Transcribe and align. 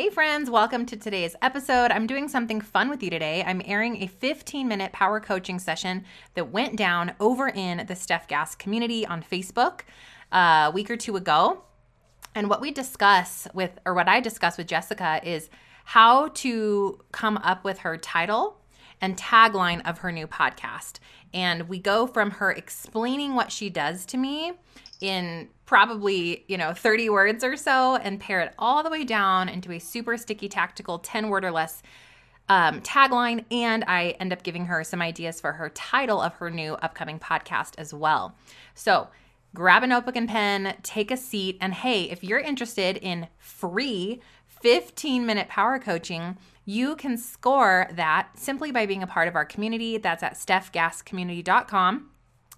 Hey, 0.00 0.08
friends, 0.08 0.48
welcome 0.48 0.86
to 0.86 0.96
today's 0.96 1.36
episode. 1.42 1.90
I'm 1.90 2.06
doing 2.06 2.26
something 2.26 2.62
fun 2.62 2.88
with 2.88 3.02
you 3.02 3.10
today. 3.10 3.44
I'm 3.46 3.60
airing 3.66 4.02
a 4.02 4.06
15 4.06 4.66
minute 4.66 4.92
power 4.92 5.20
coaching 5.20 5.58
session 5.58 6.06
that 6.32 6.50
went 6.50 6.76
down 6.76 7.12
over 7.20 7.50
in 7.50 7.84
the 7.86 7.92
Stef 7.92 8.26
Gass 8.26 8.54
community 8.54 9.04
on 9.04 9.22
Facebook 9.22 9.80
uh, 10.32 10.68
a 10.68 10.70
week 10.70 10.90
or 10.90 10.96
two 10.96 11.16
ago. 11.16 11.64
And 12.34 12.48
what 12.48 12.62
we 12.62 12.70
discuss 12.70 13.46
with, 13.52 13.78
or 13.84 13.92
what 13.92 14.08
I 14.08 14.20
discuss 14.20 14.56
with 14.56 14.68
Jyssica, 14.68 15.22
is 15.22 15.50
how 15.84 16.28
to 16.28 16.98
come 17.12 17.36
up 17.36 17.62
with 17.62 17.80
her 17.80 17.98
title 17.98 18.58
and 19.02 19.18
tagline 19.18 19.86
of 19.86 19.98
her 19.98 20.10
new 20.10 20.26
podcast. 20.26 20.98
And 21.34 21.68
we 21.68 21.78
go 21.78 22.06
from 22.06 22.30
her 22.30 22.50
explaining 22.50 23.34
what 23.34 23.52
she 23.52 23.68
does 23.68 24.06
to 24.06 24.16
me 24.16 24.54
in 25.02 25.50
probably, 25.70 26.44
you 26.48 26.58
know, 26.58 26.74
30 26.74 27.10
words 27.10 27.44
or 27.44 27.56
so 27.56 27.94
and 27.94 28.18
pare 28.18 28.40
it 28.40 28.52
all 28.58 28.82
the 28.82 28.90
way 28.90 29.04
down 29.04 29.48
into 29.48 29.70
a 29.70 29.78
super 29.78 30.16
sticky 30.16 30.48
tactical 30.48 30.98
10 30.98 31.28
word 31.28 31.44
or 31.44 31.52
less 31.52 31.80
um, 32.48 32.80
tagline. 32.80 33.44
And 33.52 33.84
I 33.86 34.16
end 34.18 34.32
up 34.32 34.42
giving 34.42 34.66
her 34.66 34.82
some 34.82 35.00
ideas 35.00 35.40
for 35.40 35.52
her 35.52 35.68
title 35.68 36.20
of 36.20 36.34
her 36.34 36.50
new 36.50 36.72
upcoming 36.74 37.20
podcast 37.20 37.74
as 37.78 37.94
well. 37.94 38.34
So 38.74 39.10
grab 39.54 39.84
a 39.84 39.86
notebook 39.86 40.16
and 40.16 40.28
pen, 40.28 40.74
take 40.82 41.12
a 41.12 41.16
seat, 41.16 41.56
and 41.60 41.72
hey, 41.72 42.02
if 42.10 42.24
you're 42.24 42.40
interested 42.40 42.96
in 42.96 43.28
free 43.38 44.20
15 44.48 45.24
minute 45.24 45.46
power 45.46 45.78
coaching, 45.78 46.36
you 46.64 46.96
can 46.96 47.16
score 47.16 47.88
that 47.92 48.30
simply 48.34 48.72
by 48.72 48.86
being 48.86 49.04
a 49.04 49.06
part 49.06 49.28
of 49.28 49.36
our 49.36 49.44
community. 49.44 49.98
That's 49.98 50.24
at 50.24 50.34
stefgasscommunity.com. 50.34 52.10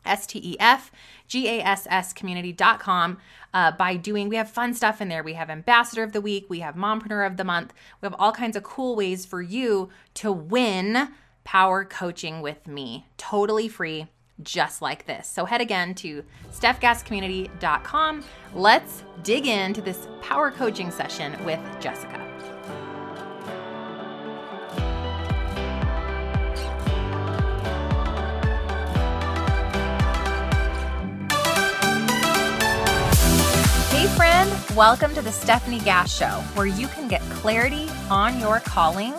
S 0.05 0.27
T 0.27 0.38
E 0.42 0.56
F 0.59 0.91
G 1.27 1.48
A 1.48 1.62
S 1.62 1.87
S 1.91 2.12
community.com 2.12 3.19
uh, 3.55 3.73
by 3.73 3.97
doing, 3.97 4.29
we 4.29 4.37
have 4.37 4.51
fun 4.51 4.74
stuff 4.74 5.01
in 5.01 5.09
there. 5.09 5.23
We 5.23 5.34
have 5.34 5.51
Ambassador 5.51 6.02
of 6.02 6.12
the 6.12 6.20
Week, 6.20 6.47
we 6.48 6.60
have 6.60 6.74
Mompreneur 6.74 7.27
of 7.27 7.37
the 7.37 7.45
Month, 7.45 7.73
we 8.01 8.07
have 8.07 8.16
all 8.19 8.33
kinds 8.33 8.57
of 8.57 8.62
cool 8.62 8.96
ways 8.96 9.27
for 9.27 9.43
you 9.43 9.91
to 10.15 10.33
win 10.33 11.09
power 11.45 11.85
coaching 11.85 12.41
with 12.41 12.66
me. 12.66 13.07
Totally 13.16 13.68
free, 13.68 14.07
just 14.43 14.80
like 14.80 15.07
this. 15.07 15.29
So 15.29 15.45
head 15.45 15.60
again 15.60 15.95
to 15.96 16.24
stefgasscommunity.com. 16.51 18.24
Let's 18.54 19.04
dig 19.23 19.46
into 19.46 19.82
this 19.82 20.09
power 20.21 20.51
coaching 20.51 20.91
session 20.91 21.32
with 21.45 21.60
Jyssica. 21.80 22.32
Friend, 34.16 34.52
welcome 34.77 35.15
to 35.15 35.23
the 35.23 35.30
Stefanie 35.30 35.82
Gass 35.82 36.15
Show, 36.15 36.43
where 36.55 36.66
you 36.66 36.87
can 36.88 37.09
get 37.09 37.23
clarity 37.23 37.88
on 38.10 38.38
your 38.38 38.60
calling, 38.60 39.15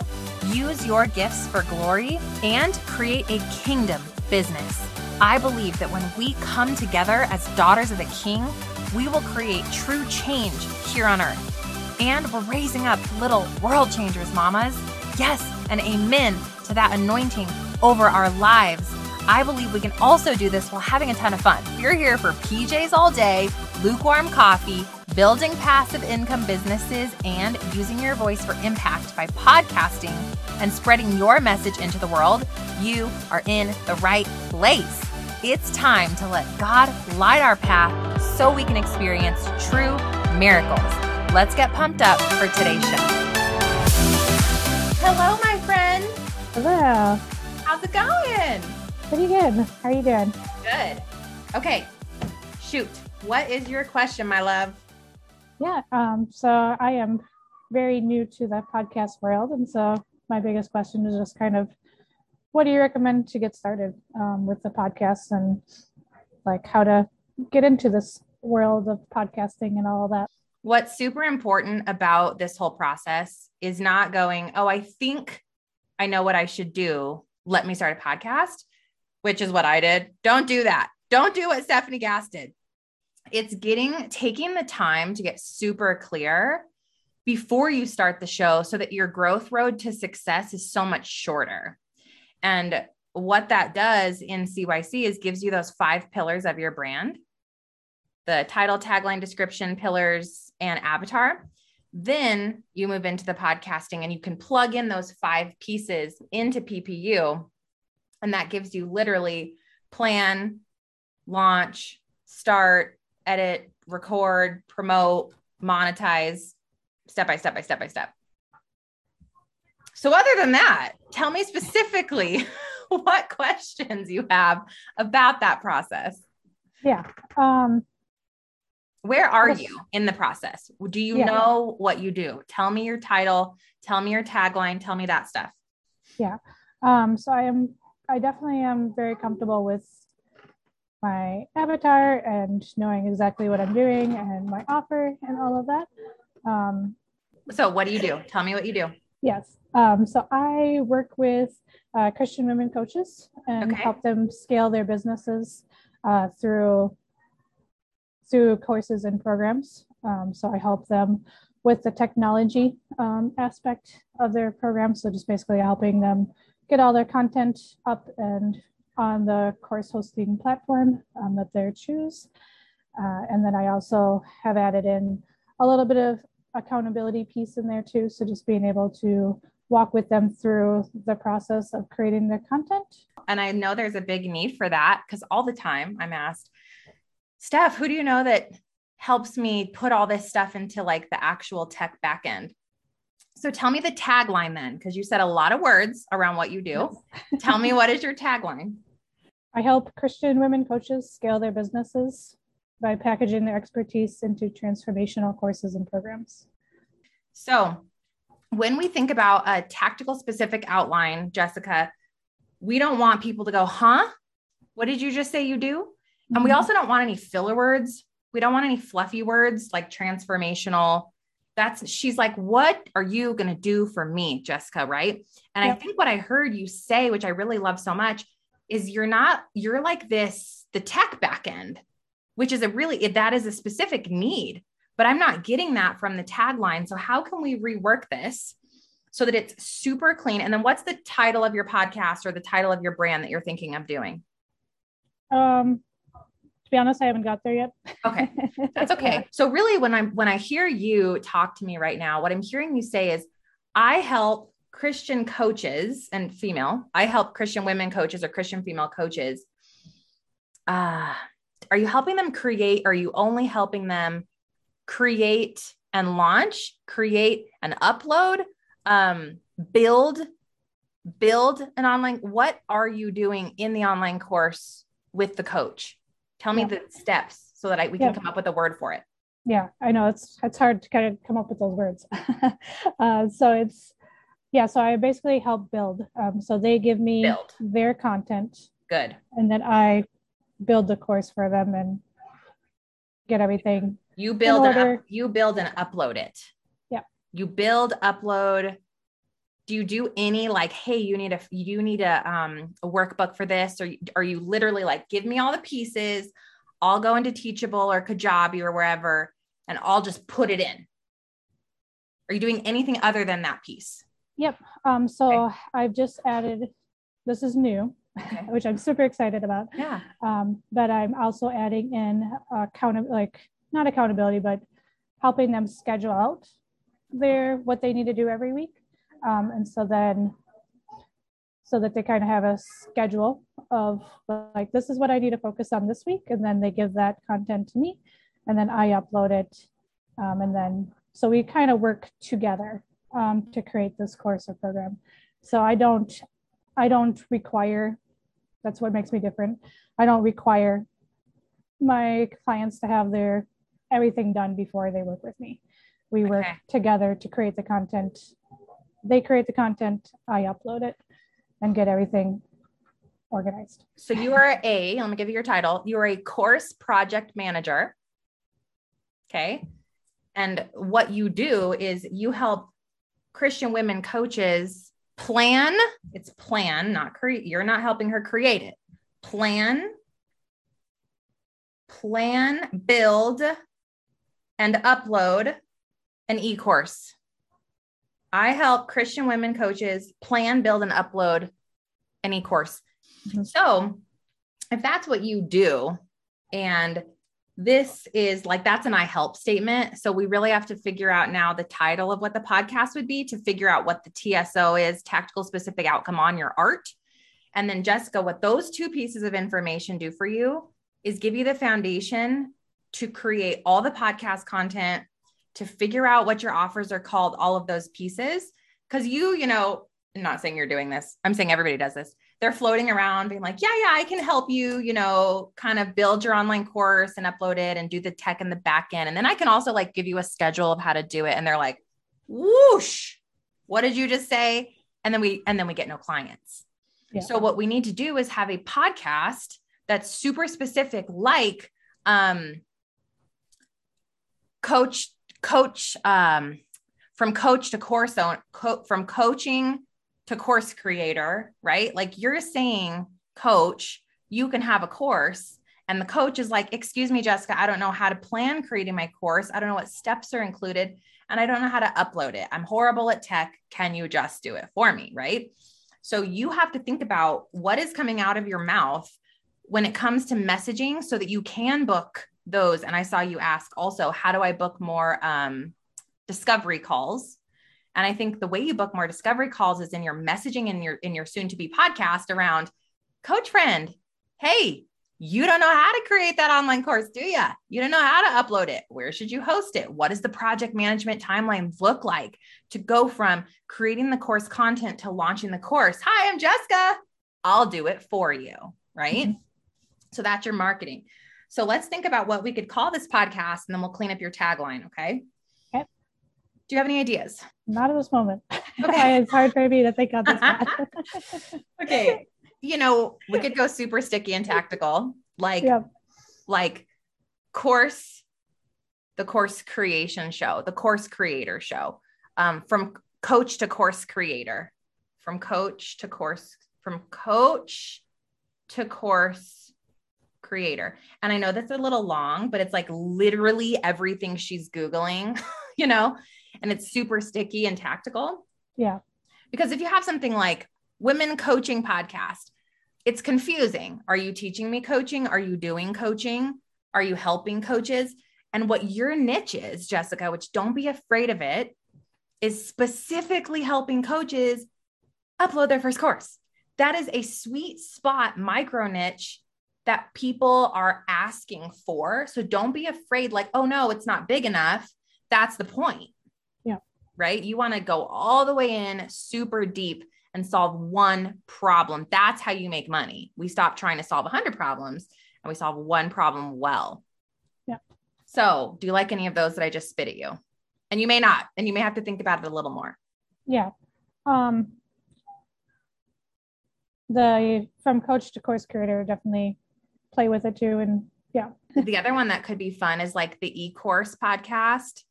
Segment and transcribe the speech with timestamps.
[0.46, 4.86] use your gifts for glory, and create a kingdom business.
[5.20, 8.46] I believe that when we come together as daughters of the King,
[8.94, 12.00] we will create true change here on earth.
[12.00, 14.80] And we're raising up little world changers, mamas.
[15.18, 16.36] Yes, and amen
[16.66, 17.48] to that anointing
[17.82, 18.88] over our lives.
[19.26, 21.62] I believe we can also do this while having a ton of fun.
[21.80, 23.48] We're here for PJs all day,
[23.82, 30.14] lukewarm coffee, building passive income businesses, and using your voice for impact by podcasting
[30.60, 32.46] and spreading your message into the world.
[32.80, 35.02] You are in the right place.
[35.42, 39.96] It's time to let God light our path so we can experience true
[40.38, 40.80] miracles.
[41.34, 42.96] Let's get pumped up for today's show.
[45.00, 46.04] Hello, my friend.
[46.54, 47.18] Hello.
[47.64, 48.62] How's it going?
[49.08, 49.66] Pretty good.
[49.82, 50.32] How are you doing?
[50.62, 51.02] Good.
[51.54, 51.84] Okay.
[52.60, 52.88] Shoot.
[53.26, 54.74] What is your question, my love?
[55.60, 55.82] Yeah.
[55.92, 57.20] Um, so I am
[57.72, 59.50] very new to the podcast world.
[59.50, 61.68] And so my biggest question is just kind of
[62.52, 65.62] what do you recommend to get started um, with the podcast and
[66.44, 67.08] like how to
[67.50, 70.28] get into this world of podcasting and all that?
[70.62, 75.42] What's super important about this whole process is not going, oh, I think
[75.98, 77.24] I know what I should do.
[77.46, 78.64] Let me start a podcast
[79.24, 80.10] which is what I did.
[80.22, 80.90] Don't do that.
[81.08, 82.52] Don't do what Stefanie Gass did.
[83.34, 86.64] It's getting taking the time to get super clear
[87.26, 91.10] before you start the show so that your growth road to success is so much
[91.10, 91.76] shorter.
[92.44, 97.18] And what that does in CYC is gives you those five pillars of your brand
[98.26, 101.50] the title, tagline, description, pillars, and avatar.
[101.92, 106.60] Then you move into the podcasting and you can plug in those five pieces into
[106.60, 107.44] PPU
[108.22, 109.56] and that gives you literally
[109.90, 110.60] plan,
[111.26, 112.96] launch, start,
[113.26, 116.52] edit, record, promote, monetize,
[117.08, 118.10] step by step by step by step.
[119.94, 122.46] So, other than that, tell me specifically
[122.88, 124.62] what questions you have
[124.98, 126.20] about that process.
[126.82, 127.04] Yeah.
[127.36, 127.84] Um,
[129.02, 130.70] Where are you in the process?
[130.90, 131.26] Do you yeah.
[131.26, 132.42] know what you do?
[132.48, 135.50] Tell me your title, tell me your tagline, tell me that stuff.
[136.18, 136.38] Yeah.
[136.82, 137.74] Um, so I am
[138.08, 139.86] I definitely am very comfortable with
[141.04, 145.86] my avatar and knowing exactly what I'm doing and my offer and all of that.
[146.50, 146.96] Um,
[147.50, 148.22] so, what do you do?
[148.26, 148.86] Tell me what you do.
[149.20, 149.58] Yes.
[149.74, 151.50] Um, so, I work with
[151.94, 153.82] uh, Christian women coaches and okay.
[153.82, 155.64] help them scale their businesses
[156.08, 156.96] uh, through
[158.30, 159.84] through courses and programs.
[160.02, 161.26] Um, so, I help them
[161.64, 163.86] with the technology um, aspect
[164.20, 164.94] of their program.
[164.94, 166.32] So, just basically helping them
[166.70, 168.56] get all their content up and
[168.96, 172.28] on the course hosting platform um, that they choose.
[172.98, 175.22] Uh, and then I also have added in
[175.60, 176.20] a little bit of
[176.54, 178.08] accountability piece in there too.
[178.08, 182.86] So just being able to walk with them through the process of creating the content.
[183.26, 186.50] And I know there's a big need for that because all the time I'm asked,
[187.40, 188.50] Stef, who do you know that
[188.96, 192.52] helps me put all this stuff into like the actual tech backend?
[193.36, 196.50] So tell me the tagline then, because you said a lot of words around what
[196.50, 196.96] you do.
[197.40, 198.76] tell me what is your tagline?
[199.54, 202.36] I help Christian women coaches scale their businesses
[202.80, 206.46] by packaging their expertise into transformational courses and programs.
[207.32, 207.84] So
[208.50, 211.90] when we think about a tactical specific outline, Jyssica,
[212.60, 214.08] we don't want people to go, huh?
[214.74, 215.78] What did you just say you do?
[215.78, 216.36] Mm-hmm.
[216.36, 216.56] And we mm-hmm.
[216.56, 218.04] also don't want any filler words.
[218.32, 221.10] We don't want any fluffy words like transformational.
[221.56, 224.88] That's she's like, what are you going to do for me, Jyssica?
[224.88, 225.24] Right.
[225.54, 225.76] And yep.
[225.76, 228.24] I think what I heard you say, which I really love so much,
[228.68, 231.78] is you're not, you're like this, the tech backend,
[232.34, 234.62] which is a really, that is a specific need,
[234.96, 236.88] but I'm not getting that from the tagline.
[236.88, 238.54] So how can we rework this
[239.10, 240.40] so that it's super clean?
[240.40, 243.30] And then what's the title of your podcast or the title of your brand that
[243.30, 244.22] you're thinking of doing?
[245.32, 245.82] Um,
[246.14, 247.70] to be honest, I haven't got there yet.
[248.06, 248.30] Okay.
[248.74, 249.04] That's okay.
[249.06, 249.22] yeah.
[249.32, 252.42] So really when I'm when I hear you talk to me right now, what I'm
[252.42, 253.26] hearing you say is
[253.74, 259.46] I help Christian coaches and female, I help Christian women coaches or Christian female coaches.
[260.66, 261.14] Uh,
[261.70, 262.82] are you helping them create?
[262.84, 264.26] Are you only helping them
[264.86, 265.62] create
[265.92, 268.42] and launch, create and upload,
[268.84, 269.38] um,
[269.70, 270.18] build,
[271.20, 272.16] build an online?
[272.16, 275.96] What are you doing in the online course with the coach?
[276.40, 276.68] Tell me yeah.
[276.68, 279.02] the steps so that I, we can come up with a word for it.
[279.46, 282.06] Yeah, I know it's it's hard to kind of come up with those words.
[282.98, 283.94] uh, so it's
[284.54, 286.06] yeah, so I basically help build.
[286.14, 287.52] Um, so they give me build.
[287.58, 288.56] their content.
[288.88, 289.16] Good.
[289.32, 290.04] And then I
[290.64, 291.98] build the course for them and
[293.28, 293.98] get everything.
[294.14, 296.38] You build and up, you build and upload it.
[296.88, 297.00] Yeah.
[297.32, 298.76] You build, upload.
[299.66, 303.36] Do you do any like, hey, you need a you need a um a workbook
[303.36, 306.30] for this, or are you literally like, give me all the pieces,
[306.80, 309.34] I'll go into Teachable or Kajabi or wherever,
[309.66, 310.86] and I'll just put it in.
[312.28, 314.04] Are you doing anything other than that piece?
[314.36, 314.58] Yep.
[314.84, 315.54] Um, so okay.
[315.74, 316.68] I've just added,
[317.26, 318.42] this is new, okay.
[318.48, 319.68] which I'm super excited about.
[319.76, 320.00] Yeah.
[320.22, 323.38] Um, but I'm also adding in account like
[323.72, 324.60] not accountability, but
[325.22, 326.48] helping them schedule out
[327.10, 328.74] their what they need to do every week.
[329.26, 330.34] Um, and so then
[331.66, 334.02] so that they kind of have a schedule of
[334.54, 336.92] like this is what I need to focus on this week, and then they give
[336.94, 337.98] that content to me,
[338.46, 339.56] and then I upload it,
[340.18, 344.54] um, and then so we kind of work together um, to create this course or
[344.54, 344.98] program.
[345.42, 346.12] So I don't,
[346.76, 347.98] I don't require,
[348.62, 349.58] that's what makes me different.
[349.98, 350.86] I don't require
[351.80, 353.46] my clients to have their
[353.92, 355.60] everything done before they work with me.
[356.10, 356.30] We okay.
[356.30, 358.18] work together to create the content.
[359.04, 360.96] They create the content, I upload it
[361.60, 362.42] and get everything
[363.30, 363.84] organized.
[363.96, 365.82] So you are a, let me give you your title.
[365.84, 367.94] You are a course project manager.
[369.30, 369.66] Okay.
[370.34, 372.68] And what you do is you help
[373.34, 375.76] Christian women coaches plan,
[376.12, 377.44] it's plan, not create.
[377.46, 378.74] You're not helping her create it.
[379.22, 379.90] Plan,
[381.88, 383.42] plan, build,
[384.58, 385.54] and upload
[386.28, 387.14] an e course.
[388.32, 391.50] I help Christian women coaches plan, build, and upload
[392.22, 392.80] an e course.
[393.28, 393.42] Mm-hmm.
[393.42, 394.00] So,
[394.70, 395.98] if that's what you do,
[396.52, 397.02] and
[397.56, 399.98] this is like that's an I help statement.
[399.98, 403.06] So we really have to figure out now the title of what the podcast would
[403.06, 406.88] be to figure out what the TSO is, tactical specific outcome on your art.
[407.54, 410.68] And then Jyssica, what those two pieces of information do for you
[411.04, 412.54] is give you the foundation
[412.94, 415.04] to create all the podcast content,
[415.54, 418.50] to figure out what your offers are called, all of those pieces.
[418.90, 419.86] Cause you, you know,
[420.16, 421.16] I'm not saying you're doing this.
[421.22, 422.14] I'm saying everybody does this
[422.44, 425.94] they're floating around being like, yeah, yeah, I can help you, you know, kind of
[425.94, 429.08] build your online course and upload it and do the tech in the back end.
[429.08, 431.38] And then I can also like give you a schedule of how to do it.
[431.38, 431.78] And they're like,
[432.28, 433.14] whoosh,
[433.64, 434.76] what did you just say?
[435.02, 436.66] And then we, and then we get no clients.
[437.14, 437.22] Yeah.
[437.22, 439.56] So what we need to do is have a podcast
[439.88, 441.70] that's super specific, like,
[442.04, 442.60] um,
[444.60, 445.10] coach,
[445.40, 446.60] coach, um,
[447.14, 449.78] from coach to course own, co- from coaching
[450.26, 451.94] to course creator, right?
[451.94, 455.58] Like you're saying, coach, you can have a course.
[455.86, 458.94] And the coach is like, Excuse me, Jyssica, I don't know how to plan creating
[458.94, 459.50] my course.
[459.52, 460.96] I don't know what steps are included.
[461.28, 462.48] And I don't know how to upload it.
[462.52, 463.54] I'm horrible at tech.
[463.70, 465.12] Can you just do it for me?
[465.14, 465.50] Right.
[466.02, 469.10] So you have to think about what is coming out of your mouth
[469.62, 472.82] when it comes to messaging so that you can book those.
[472.82, 475.72] And I saw you ask also, how do I book more um,
[476.28, 477.38] discovery calls?
[477.94, 480.82] And I think the way you book more discovery calls is in your messaging in
[480.82, 482.70] your in your soon to be podcast around
[483.22, 483.94] coach friend.
[484.40, 484.86] Hey,
[485.18, 487.42] you don't know how to create that online course, do you?
[487.68, 488.82] You don't know how to upload it.
[488.88, 489.90] Where should you host it?
[489.90, 492.36] What does the project management timeline look like
[492.70, 495.98] to go from creating the course content to launching the course?
[496.04, 496.96] Hi, I'm Jyssica.
[497.44, 498.56] I'll do it for you,
[498.94, 499.28] right?
[499.28, 499.38] Mm-hmm.
[500.12, 501.04] So that's your marketing.
[501.48, 504.20] So let's think about what we could call this podcast and then we'll clean up
[504.20, 505.22] your tagline, okay?
[506.68, 507.42] Do you have any ideas?
[507.66, 508.42] Not at this moment.
[508.82, 509.18] Okay.
[509.18, 511.54] it's hard for me to think of this.
[511.82, 512.26] okay.
[512.60, 515.64] You know, we could go super sticky and tactical, like,
[516.48, 516.84] like
[517.52, 518.24] course,
[519.16, 522.00] the course creation show, the course creator show,
[522.36, 524.72] um, from coach to course creator,
[525.20, 528.02] from coach to course, from coach
[528.70, 529.72] to course
[530.42, 530.98] creator.
[531.22, 535.40] And I know that's a little long, but it's like literally everything she's Googling,
[535.76, 536.16] you know,
[536.64, 538.46] and it's super sticky and tactical.
[538.74, 539.00] Yeah.
[539.50, 540.66] Because if you have something like
[540.98, 542.50] women coaching podcast,
[543.04, 544.00] it's confusing.
[544.08, 545.26] Are you teaching me coaching?
[545.26, 546.54] Are you doing coaching?
[546.94, 548.14] Are you helping coaches?
[548.54, 551.76] And what your niche is, Jyssica, which don't be afraid of it,
[552.40, 554.64] is specifically helping coaches
[555.38, 556.38] upload their first course.
[556.78, 559.38] That is a sweet spot micro niche
[559.84, 562.26] that people are asking for.
[562.26, 564.90] So don't be afraid, like, oh no, it's not big enough.
[565.30, 566.13] That's the point.
[567.16, 567.42] Right.
[567.42, 570.04] You want to go all the way in super deep
[570.34, 572.06] and solve one problem.
[572.10, 573.32] That's how you make money.
[573.36, 575.06] We stop trying to solve 100 problems
[575.42, 577.04] and we solve one problem well.
[577.66, 577.78] Yeah.
[578.26, 580.32] So, do you like any of those that I just spit at you?
[580.90, 582.98] And you may not, and you may have to think about it a little more.
[583.46, 583.70] Yeah.
[584.26, 584.72] Um,
[587.08, 589.58] the from coach to course creator definitely
[590.12, 590.78] play with it too.
[590.78, 591.50] And yeah.
[591.74, 595.02] the other one that could be fun is like the e-course podcast,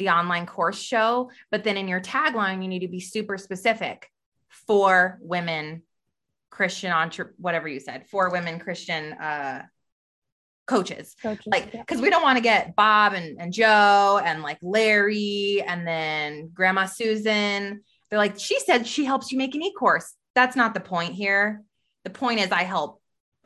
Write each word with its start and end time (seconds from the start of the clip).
the 0.00 0.08
online 0.08 0.46
course 0.46 0.80
show. 0.80 1.30
But 1.52 1.62
then 1.62 1.76
in 1.76 1.86
your 1.86 2.00
tagline, 2.00 2.62
you 2.62 2.68
need 2.68 2.80
to 2.80 2.88
be 2.88 2.98
super 2.98 3.38
specific 3.38 4.10
for 4.48 5.18
women 5.20 5.82
Christian 6.50 6.90
entre 6.90 7.26
whatever 7.36 7.68
you 7.68 7.78
said, 7.78 8.08
for 8.08 8.30
women 8.30 8.58
Christian 8.58 9.12
uh 9.12 9.62
coaches. 10.66 11.16
coaches 11.22 11.46
like 11.46 11.72
because 11.72 11.98
yeah. 11.98 12.02
we 12.02 12.10
don't 12.10 12.22
want 12.22 12.36
to 12.36 12.42
get 12.42 12.74
Bob 12.76 13.12
and, 13.12 13.40
and 13.40 13.52
Joe 13.52 14.20
and 14.24 14.42
like 14.42 14.58
Larry 14.62 15.62
and 15.66 15.86
then 15.86 16.50
Grandma 16.52 16.86
Susan. 16.86 17.82
They're 18.08 18.18
like, 18.18 18.38
she 18.38 18.58
said 18.60 18.86
she 18.86 19.04
helps 19.04 19.30
you 19.30 19.38
make 19.38 19.54
an 19.54 19.62
e-course. 19.62 20.14
That's 20.34 20.56
not 20.56 20.74
the 20.74 20.80
point 20.80 21.14
here. 21.14 21.62
The 22.04 22.10
point 22.10 22.40
is 22.40 22.50
I 22.50 22.62
help 22.62 23.00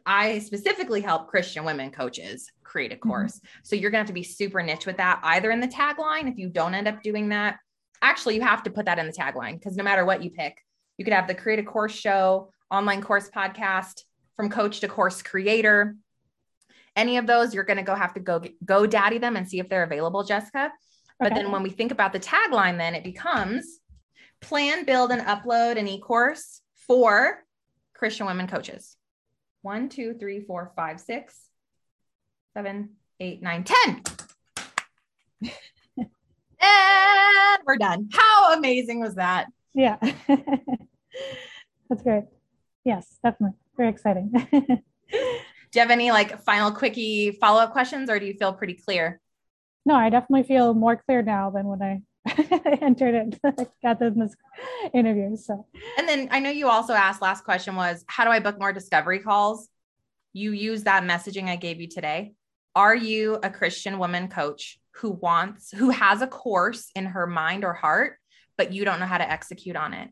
I 0.07 0.39
specifically 0.39 1.01
help 1.01 1.29
Christian 1.29 1.65
women 1.65 1.91
coaches 1.91 2.51
create 2.75 2.91
a 2.91 2.97
mm-hmm. 2.97 3.09
course. 3.09 3.37
Mm-hmm. 3.37 3.61
So 3.63 3.77
you're 3.77 3.93
going 3.93 4.05
to 4.05 4.07
have 4.07 4.09
to 4.09 4.13
be 4.13 4.25
super 4.25 4.61
niche 4.63 4.85
with 4.85 4.97
that, 4.97 5.21
either 5.23 5.53
in 5.53 5.61
the 5.61 5.69
tagline. 5.69 6.29
If 6.29 6.39
you 6.39 6.49
don't 6.49 6.75
end 6.75 6.89
up 6.89 7.03
doing 7.03 7.29
that, 7.29 7.59
actually, 8.03 8.35
you 8.35 8.41
have 8.41 8.65
to 8.65 8.71
put 8.71 8.87
that 8.87 8.99
in 8.99 9.07
the 9.07 9.13
tagline 9.13 9.55
because 9.55 9.77
no 9.77 9.85
matter 9.85 10.05
what 10.05 10.25
you 10.25 10.31
pick, 10.31 10.59
you 10.99 11.05
could 11.05 11.15
have 11.15 11.29
the 11.29 11.37
create 11.37 11.61
a 11.61 11.63
course 11.63 11.95
show, 11.95 12.51
online 12.73 13.01
course 13.01 13.31
podcast, 13.31 14.03
from 14.35 14.51
coach 14.51 14.81
to 14.81 14.89
course 14.89 15.23
creator. 15.23 15.95
Any 16.97 17.17
of 17.19 17.29
those, 17.29 17.55
you're 17.55 17.65
going 17.65 17.77
to 17.77 17.85
go 17.85 17.95
have 17.95 18.15
to 18.15 18.21
go 18.21 18.43
go 18.65 18.87
daddy 18.87 19.19
them 19.19 19.37
and 19.37 19.49
see 19.49 19.61
if 19.61 19.69
they're 19.69 19.85
available, 19.85 20.25
Jyssica. 20.25 20.71
But 21.21 21.33
okay. 21.33 21.43
then 21.43 21.53
when 21.53 21.63
we 21.63 21.71
think 21.71 21.93
about 21.93 22.13
the 22.13 22.19
tagline, 22.19 22.77
then 22.77 22.97
it 22.97 23.05
becomes 23.05 23.79
plan, 24.41 24.85
build, 24.85 25.13
and 25.13 25.23
upload 25.23 25.79
an 25.79 25.87
e-course 25.87 26.61
for 26.89 27.45
Christian 27.95 28.27
women 28.27 28.49
coaches 28.49 28.97
one, 29.63 29.89
two, 29.89 30.15
three, 30.15 30.41
four, 30.41 30.73
five, 30.77 31.01
six, 31.01 31.49
seven, 32.55 32.91
eight, 33.19 33.43
nine, 33.43 33.65
ten. 33.65 34.03
and 35.99 37.59
we're 37.67 37.77
done. 37.77 38.09
How 38.13 38.55
amazing 38.57 39.01
was 39.01 39.17
that? 39.17 39.47
Yeah. 39.75 39.97
That's 41.89 42.03
great. 42.03 42.25
Yes, 42.85 43.19
definitely. 43.23 43.57
Very 43.77 43.89
exciting. 43.89 44.31
do 44.53 44.79
you 45.11 45.81
have 45.81 45.91
any 45.91 46.13
like 46.13 46.41
final 46.45 46.71
quickie 46.71 47.33
follow-up 47.33 47.73
questions 47.73 48.09
or 48.09 48.21
do 48.21 48.27
you 48.27 48.35
feel 48.35 48.53
pretty 48.53 48.75
clear? 48.75 49.21
No, 49.85 49.97
I 49.97 50.09
definitely 50.09 50.45
feel 50.45 50.75
more 50.75 50.97
clear 50.97 51.23
now 51.23 51.51
than 51.51 51.67
when 51.67 51.83
I 51.83 52.03
entered 52.81 53.37
it, 53.45 53.71
got 53.83 54.01
in 54.01 54.19
this 54.19 54.35
interview. 54.95 55.37
So, 55.37 55.67
and 55.99 56.09
then 56.09 56.29
I 56.31 56.39
know 56.39 56.51
you 56.51 56.69
also 56.69 56.95
asked 56.95 57.21
last 57.21 57.45
question 57.45 57.75
was 57.75 58.05
how 58.07 58.25
do 58.25 58.31
I 58.31 58.39
book 58.39 58.59
more 58.59 58.73
discovery 58.73 59.19
calls? 59.19 59.69
You 60.33 60.53
use 60.53 60.85
that 60.85 61.03
messaging 61.03 61.49
I 61.49 61.57
gave 61.57 61.81
you 61.81 61.89
today. 61.89 62.35
Are 62.75 62.95
you 62.95 63.39
a 63.43 63.51
Christian 63.51 63.99
woman 63.99 64.29
coach 64.29 64.79
who 64.97 65.11
wants, 65.11 65.71
who 65.73 65.91
has 65.91 66.23
a 66.23 66.27
course 66.27 66.91
in 66.95 67.07
her 67.07 67.27
mind 67.27 67.65
or 67.65 67.73
heart, 67.73 68.19
but 68.57 68.73
you 68.73 68.85
don't 68.85 69.01
know 69.01 69.07
how 69.07 69.19
to 69.19 69.31
execute 69.31 69.77
on 69.77 69.95
it? 69.95 70.11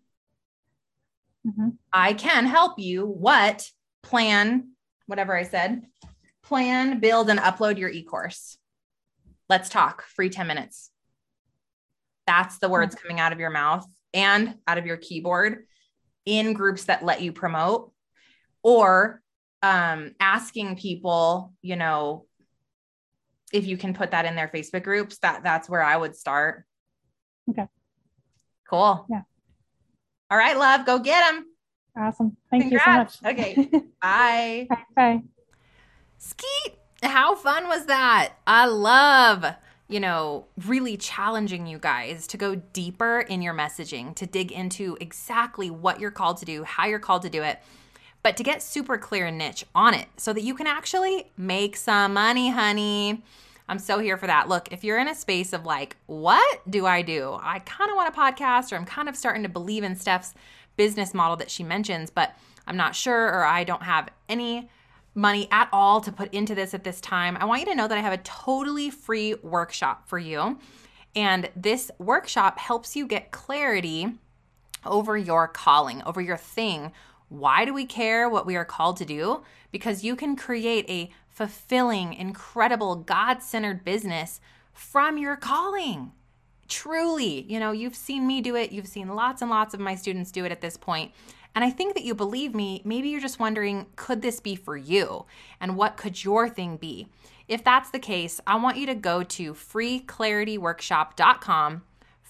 Mm-hmm. 1.46 1.70
I 1.92 2.12
can 2.12 2.46
help 2.46 2.78
you. 2.78 3.06
What 3.06 3.68
plan, 4.02 4.70
whatever 5.06 5.36
I 5.36 5.44
said, 5.44 5.82
plan, 6.42 7.00
build, 7.00 7.30
and 7.30 7.40
upload 7.40 7.78
your 7.78 7.88
e 7.88 8.02
course. 8.02 8.58
Let's 9.48 9.68
talk 9.68 10.02
free 10.02 10.30
10 10.30 10.46
minutes. 10.46 10.90
That's 12.26 12.58
the 12.58 12.68
words 12.68 12.94
coming 12.94 13.20
out 13.20 13.32
of 13.32 13.40
your 13.40 13.50
mouth 13.50 13.86
and 14.14 14.54
out 14.66 14.78
of 14.78 14.86
your 14.86 14.96
keyboard 14.96 15.66
in 16.24 16.52
groups 16.52 16.84
that 16.84 17.04
let 17.04 17.20
you 17.20 17.32
promote 17.32 17.92
or 18.62 19.20
um, 19.62 20.14
asking 20.20 20.76
people, 20.76 21.52
you 21.62 21.76
know, 21.76 22.26
if 23.52 23.66
you 23.66 23.76
can 23.76 23.94
put 23.94 24.10
that 24.10 24.24
in 24.24 24.34
their 24.34 24.48
Facebook 24.48 24.82
groups, 24.82 25.18
that 25.18 25.42
that's 25.42 25.68
where 25.68 25.82
I 25.82 25.96
would 25.96 26.16
start. 26.16 26.64
Okay. 27.50 27.66
Cool. 28.68 29.06
Yeah. 29.10 29.22
All 30.30 30.38
right, 30.38 30.56
love, 30.56 30.86
go 30.86 30.98
get 30.98 31.30
them. 31.30 31.46
Awesome. 31.96 32.36
Thank 32.50 32.64
Congrats. 32.64 33.20
you 33.22 33.28
so 33.28 33.34
much. 33.34 33.38
Okay. 33.38 33.84
Bye. 34.02 34.68
Bye. 34.96 35.22
Skeet. 36.18 36.78
How 37.02 37.34
fun 37.34 37.68
was 37.68 37.86
that? 37.86 38.34
I 38.46 38.66
love 38.66 39.44
you 39.92 40.00
know, 40.00 40.46
really 40.66 40.96
challenging 40.96 41.66
you 41.66 41.78
guys 41.78 42.26
to 42.26 42.38
go 42.38 42.54
deeper 42.54 43.20
in 43.20 43.42
your 43.42 43.52
messaging, 43.52 44.14
to 44.14 44.26
dig 44.26 44.50
into 44.50 44.96
exactly 45.00 45.70
what 45.70 46.00
you're 46.00 46.10
called 46.10 46.38
to 46.38 46.46
do, 46.46 46.64
how 46.64 46.86
you're 46.86 46.98
called 46.98 47.20
to 47.20 47.28
do 47.28 47.42
it, 47.42 47.60
but 48.22 48.36
to 48.36 48.42
get 48.42 48.62
super 48.62 48.98
clear 48.98 49.26
and 49.26 49.38
niche 49.38 49.64
on 49.74 49.94
it 49.94 50.06
so 50.16 50.32
that 50.32 50.42
you 50.42 50.54
can 50.54 50.66
actually 50.66 51.30
make 51.36 51.76
some 51.76 52.14
money, 52.14 52.50
honey. 52.50 53.22
I'm 53.68 53.78
so 53.78 53.98
here 53.98 54.16
for 54.16 54.26
that. 54.26 54.48
Look, 54.48 54.72
if 54.72 54.84
you're 54.84 54.98
in 54.98 55.08
a 55.08 55.14
space 55.14 55.52
of 55.52 55.64
like, 55.64 55.96
what 56.06 56.62
do 56.68 56.86
I 56.86 57.02
do? 57.02 57.38
I 57.40 57.60
kind 57.60 57.90
of 57.90 57.96
want 57.96 58.14
a 58.14 58.18
podcast, 58.18 58.72
or 58.72 58.76
I'm 58.76 58.84
kind 58.84 59.08
of 59.08 59.16
starting 59.16 59.42
to 59.44 59.48
believe 59.48 59.84
in 59.84 59.96
Stef's 59.96 60.34
business 60.76 61.14
model 61.14 61.36
that 61.36 61.50
she 61.50 61.62
mentions, 61.62 62.10
but 62.10 62.34
I'm 62.66 62.76
not 62.76 62.94
sure, 62.94 63.26
or 63.26 63.44
I 63.44 63.64
don't 63.64 63.82
have 63.82 64.08
any 64.28 64.68
money 65.14 65.48
at 65.50 65.68
all 65.72 66.00
to 66.00 66.12
put 66.12 66.32
into 66.32 66.54
this 66.54 66.74
at 66.74 66.84
this 66.84 67.00
time, 67.00 67.36
I 67.38 67.44
want 67.44 67.60
you 67.60 67.66
to 67.66 67.74
know 67.74 67.88
that 67.88 67.98
I 67.98 68.00
have 68.00 68.12
a 68.12 68.18
totally 68.18 68.90
free 68.90 69.34
workshop 69.34 70.08
for 70.08 70.18
you. 70.18 70.58
And 71.14 71.50
this 71.54 71.90
workshop 71.98 72.58
helps 72.58 72.96
you 72.96 73.06
get 73.06 73.30
clarity 73.30 74.08
over 74.84 75.16
your 75.16 75.46
calling, 75.48 76.02
over 76.04 76.20
your 76.20 76.38
thing. 76.38 76.92
Why 77.32 77.64
do 77.64 77.72
we 77.72 77.86
care 77.86 78.28
what 78.28 78.44
we 78.44 78.56
are 78.56 78.64
called 78.64 78.98
to 78.98 79.06
do? 79.06 79.42
Because 79.70 80.04
you 80.04 80.16
can 80.16 80.36
create 80.36 80.84
a 80.90 81.08
fulfilling, 81.30 82.12
incredible, 82.12 82.96
God 82.96 83.42
centered 83.42 83.86
business 83.86 84.38
from 84.74 85.16
your 85.16 85.36
calling. 85.36 86.12
Truly, 86.68 87.46
you 87.48 87.58
know, 87.58 87.72
you've 87.72 87.96
seen 87.96 88.26
me 88.26 88.42
do 88.42 88.54
it, 88.54 88.70
you've 88.70 88.86
seen 88.86 89.08
lots 89.08 89.40
and 89.40 89.50
lots 89.50 89.72
of 89.72 89.80
my 89.80 89.94
students 89.94 90.30
do 90.30 90.44
it 90.44 90.52
at 90.52 90.60
this 90.60 90.76
point. 90.76 91.12
And 91.54 91.64
I 91.64 91.70
think 91.70 91.94
that 91.94 92.04
you 92.04 92.14
believe 92.14 92.54
me. 92.54 92.82
Maybe 92.84 93.08
you're 93.08 93.18
just 93.18 93.40
wondering, 93.40 93.86
could 93.96 94.20
this 94.20 94.38
be 94.38 94.54
for 94.54 94.76
you? 94.76 95.24
And 95.58 95.74
what 95.74 95.96
could 95.96 96.22
your 96.22 96.50
thing 96.50 96.76
be? 96.76 97.08
If 97.48 97.64
that's 97.64 97.88
the 97.88 97.98
case, 97.98 98.42
I 98.46 98.56
want 98.56 98.76
you 98.76 98.84
to 98.86 98.94
go 98.94 99.22
to 99.22 99.54
freeclarityworkshop.com, 99.54 101.82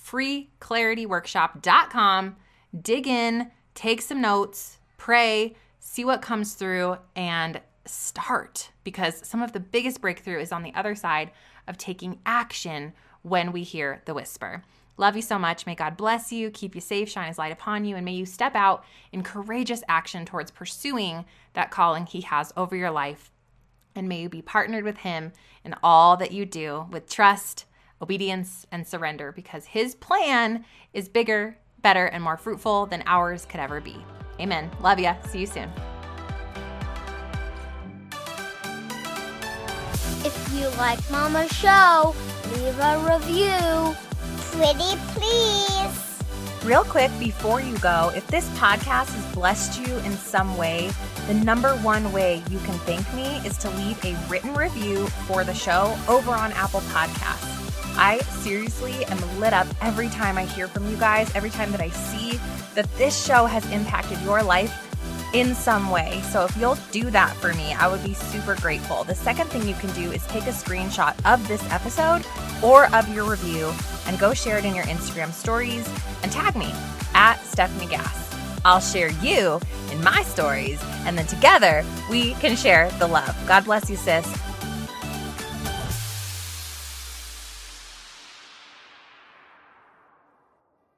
freeclarityworkshop.com, 0.07 2.37
dig 2.81 3.09
in, 3.09 3.51
take 3.75 4.01
some 4.01 4.21
notes, 4.21 4.79
pray, 5.03 5.53
see 5.81 6.05
what 6.05 6.23
comes 6.23 6.55
through, 6.55 6.97
and 7.17 7.61
start 7.85 8.71
because 8.85 9.27
some 9.27 9.43
of 9.43 9.51
the 9.51 9.59
biggest 9.59 10.01
breakthrough 10.01 10.39
is 10.39 10.53
on 10.53 10.63
the 10.63 10.73
other 10.77 10.95
side 10.95 11.29
of 11.67 11.77
taking 11.77 12.21
action 12.25 12.93
when 13.23 13.51
we 13.51 13.65
hear 13.65 14.01
the 14.05 14.15
whisper. 14.15 14.63
Love 14.97 15.17
you 15.17 15.23
so 15.23 15.41
much. 15.41 15.67
May 15.67 15.75
God 15.75 15.97
bless 15.97 16.31
you, 16.31 16.53
keep 16.53 16.77
you 16.77 16.81
safe, 16.81 17.09
shine 17.09 17.27
his 17.27 17.37
light 17.37 17.51
upon 17.51 17.85
you, 17.85 17.97
and 17.97 18.05
may 18.05 18.13
you 18.13 18.25
step 18.25 18.55
out 18.55 18.85
in 19.11 19.25
courageous 19.25 19.83
action 19.89 20.25
towards 20.25 20.53
pursuing 20.53 21.25
that 21.55 21.73
calling 21.73 22.07
he 22.07 22.21
has 22.21 22.53
over 22.57 22.77
your 22.77 22.93
life. 22.93 23.33
And 23.97 24.09
may 24.09 24.23
you 24.23 24.29
be 24.29 24.41
partnered 24.41 24.85
with 24.85 24.99
him 24.99 25.33
in 25.65 25.75
all 25.83 26.17
that 26.19 26.31
you 26.31 26.47
do 26.47 26.87
with 26.93 27.11
trust, 27.11 27.65
obedience, 28.01 28.69
and 28.71 28.87
surrender 28.87 29.33
because 29.33 29.65
his 29.65 29.97
plan 29.97 30.65
is 30.93 31.09
bigger, 31.09 31.59
better, 31.81 32.07
and 32.07 32.23
more 32.23 32.37
fruitful 32.37 32.87
than 32.87 33.03
ours 33.05 33.45
could 33.45 33.59
ever 33.59 33.81
be. 33.81 33.97
Amen. 34.43 34.71
Love 34.81 34.99
ya. 34.99 35.15
See 35.29 35.41
you 35.41 35.47
soon. 35.47 35.71
If 40.25 40.35
you 40.53 40.67
like 40.79 40.99
Mama's 41.11 41.51
show, 41.53 42.15
leave 42.51 42.79
a 42.79 42.99
review. 43.07 43.95
Pretty 44.51 44.99
please. 45.15 46.13
Real 46.65 46.85
quick 46.85 47.11
before 47.19 47.61
you 47.61 47.77
go, 47.79 48.13
if 48.15 48.25
this 48.29 48.49
podcast 48.51 49.11
has 49.15 49.35
blessed 49.35 49.81
you 49.81 49.97
in 49.99 50.13
some 50.13 50.57
way, 50.57 50.91
the 51.27 51.35
number 51.35 51.75
one 51.79 52.13
way 52.13 52.43
you 52.51 52.59
can 52.61 52.79
thank 52.81 53.03
me 53.15 53.39
is 53.47 53.57
to 53.59 53.71
leave 53.71 53.99
a 54.05 54.17
written 54.29 54.55
review 54.55 55.09
for 55.27 55.43
the 55.43 55.55
show 55.55 55.97
over 56.09 56.31
on 56.31 56.53
Apple 56.53 56.81
Podcasts. 56.93 57.62
I 57.97 58.19
seriously 58.19 59.05
am 59.07 59.41
lit 59.41 59.53
up 59.53 59.67
every 59.81 60.09
time 60.09 60.39
I 60.39 60.45
hear 60.45 60.69
from 60.69 60.89
you 60.91 60.97
guys, 60.97 61.35
every 61.35 61.51
time 61.51 61.71
that 61.73 61.81
I 61.81 61.91
see 61.91 62.41
that 62.75 62.93
this 62.97 63.25
show 63.25 63.47
has 63.47 63.71
impacted 63.71 64.21
your 64.23 64.43
life 64.43 64.89
in 65.35 65.55
some 65.55 65.91
way. 65.91 66.21
So 66.31 66.45
if 66.45 66.57
you'll 66.57 66.79
do 66.91 67.11
that 67.11 67.35
for 67.37 67.53
me, 67.55 67.73
I 67.75 67.89
would 67.89 68.05
be 68.05 68.15
super 68.15 68.55
grateful. 68.57 69.05
The 69.05 69.15
second 69.15 69.49
thing 69.49 69.67
you 69.67 69.75
can 69.75 69.91
do 69.93 70.11
is 70.13 70.27
take 70.27 70.45
a 70.45 70.51
screenshot 70.51 71.15
of 71.31 71.47
this 71.49 71.63
episode 71.71 72.27
or 72.63 72.95
of 72.95 73.09
your 73.09 73.25
review 73.29 73.73
and 74.07 74.19
go 74.19 74.35
share 74.35 74.59
it 74.59 74.65
in 74.65 74.75
your 74.75 74.85
Instagram 74.85 75.33
stories 75.33 75.89
and 76.23 76.31
tag 76.31 76.57
me 76.57 76.73
at 77.15 77.37
Stefanie 77.39 77.89
Gass. 77.89 78.35
I'll 78.65 78.81
share 78.81 79.11
you 79.11 79.61
in 79.91 80.03
my 80.05 80.23
stories, 80.23 80.81
and 81.05 81.19
then 81.19 81.27
together 81.27 81.85
we 82.09 82.35
can 82.35 82.55
share 82.55 82.91
the 82.93 83.09
love. 83.09 83.37
God 83.49 83.65
bless 83.65 83.91
you, 83.91 83.97
sis. 83.97 84.25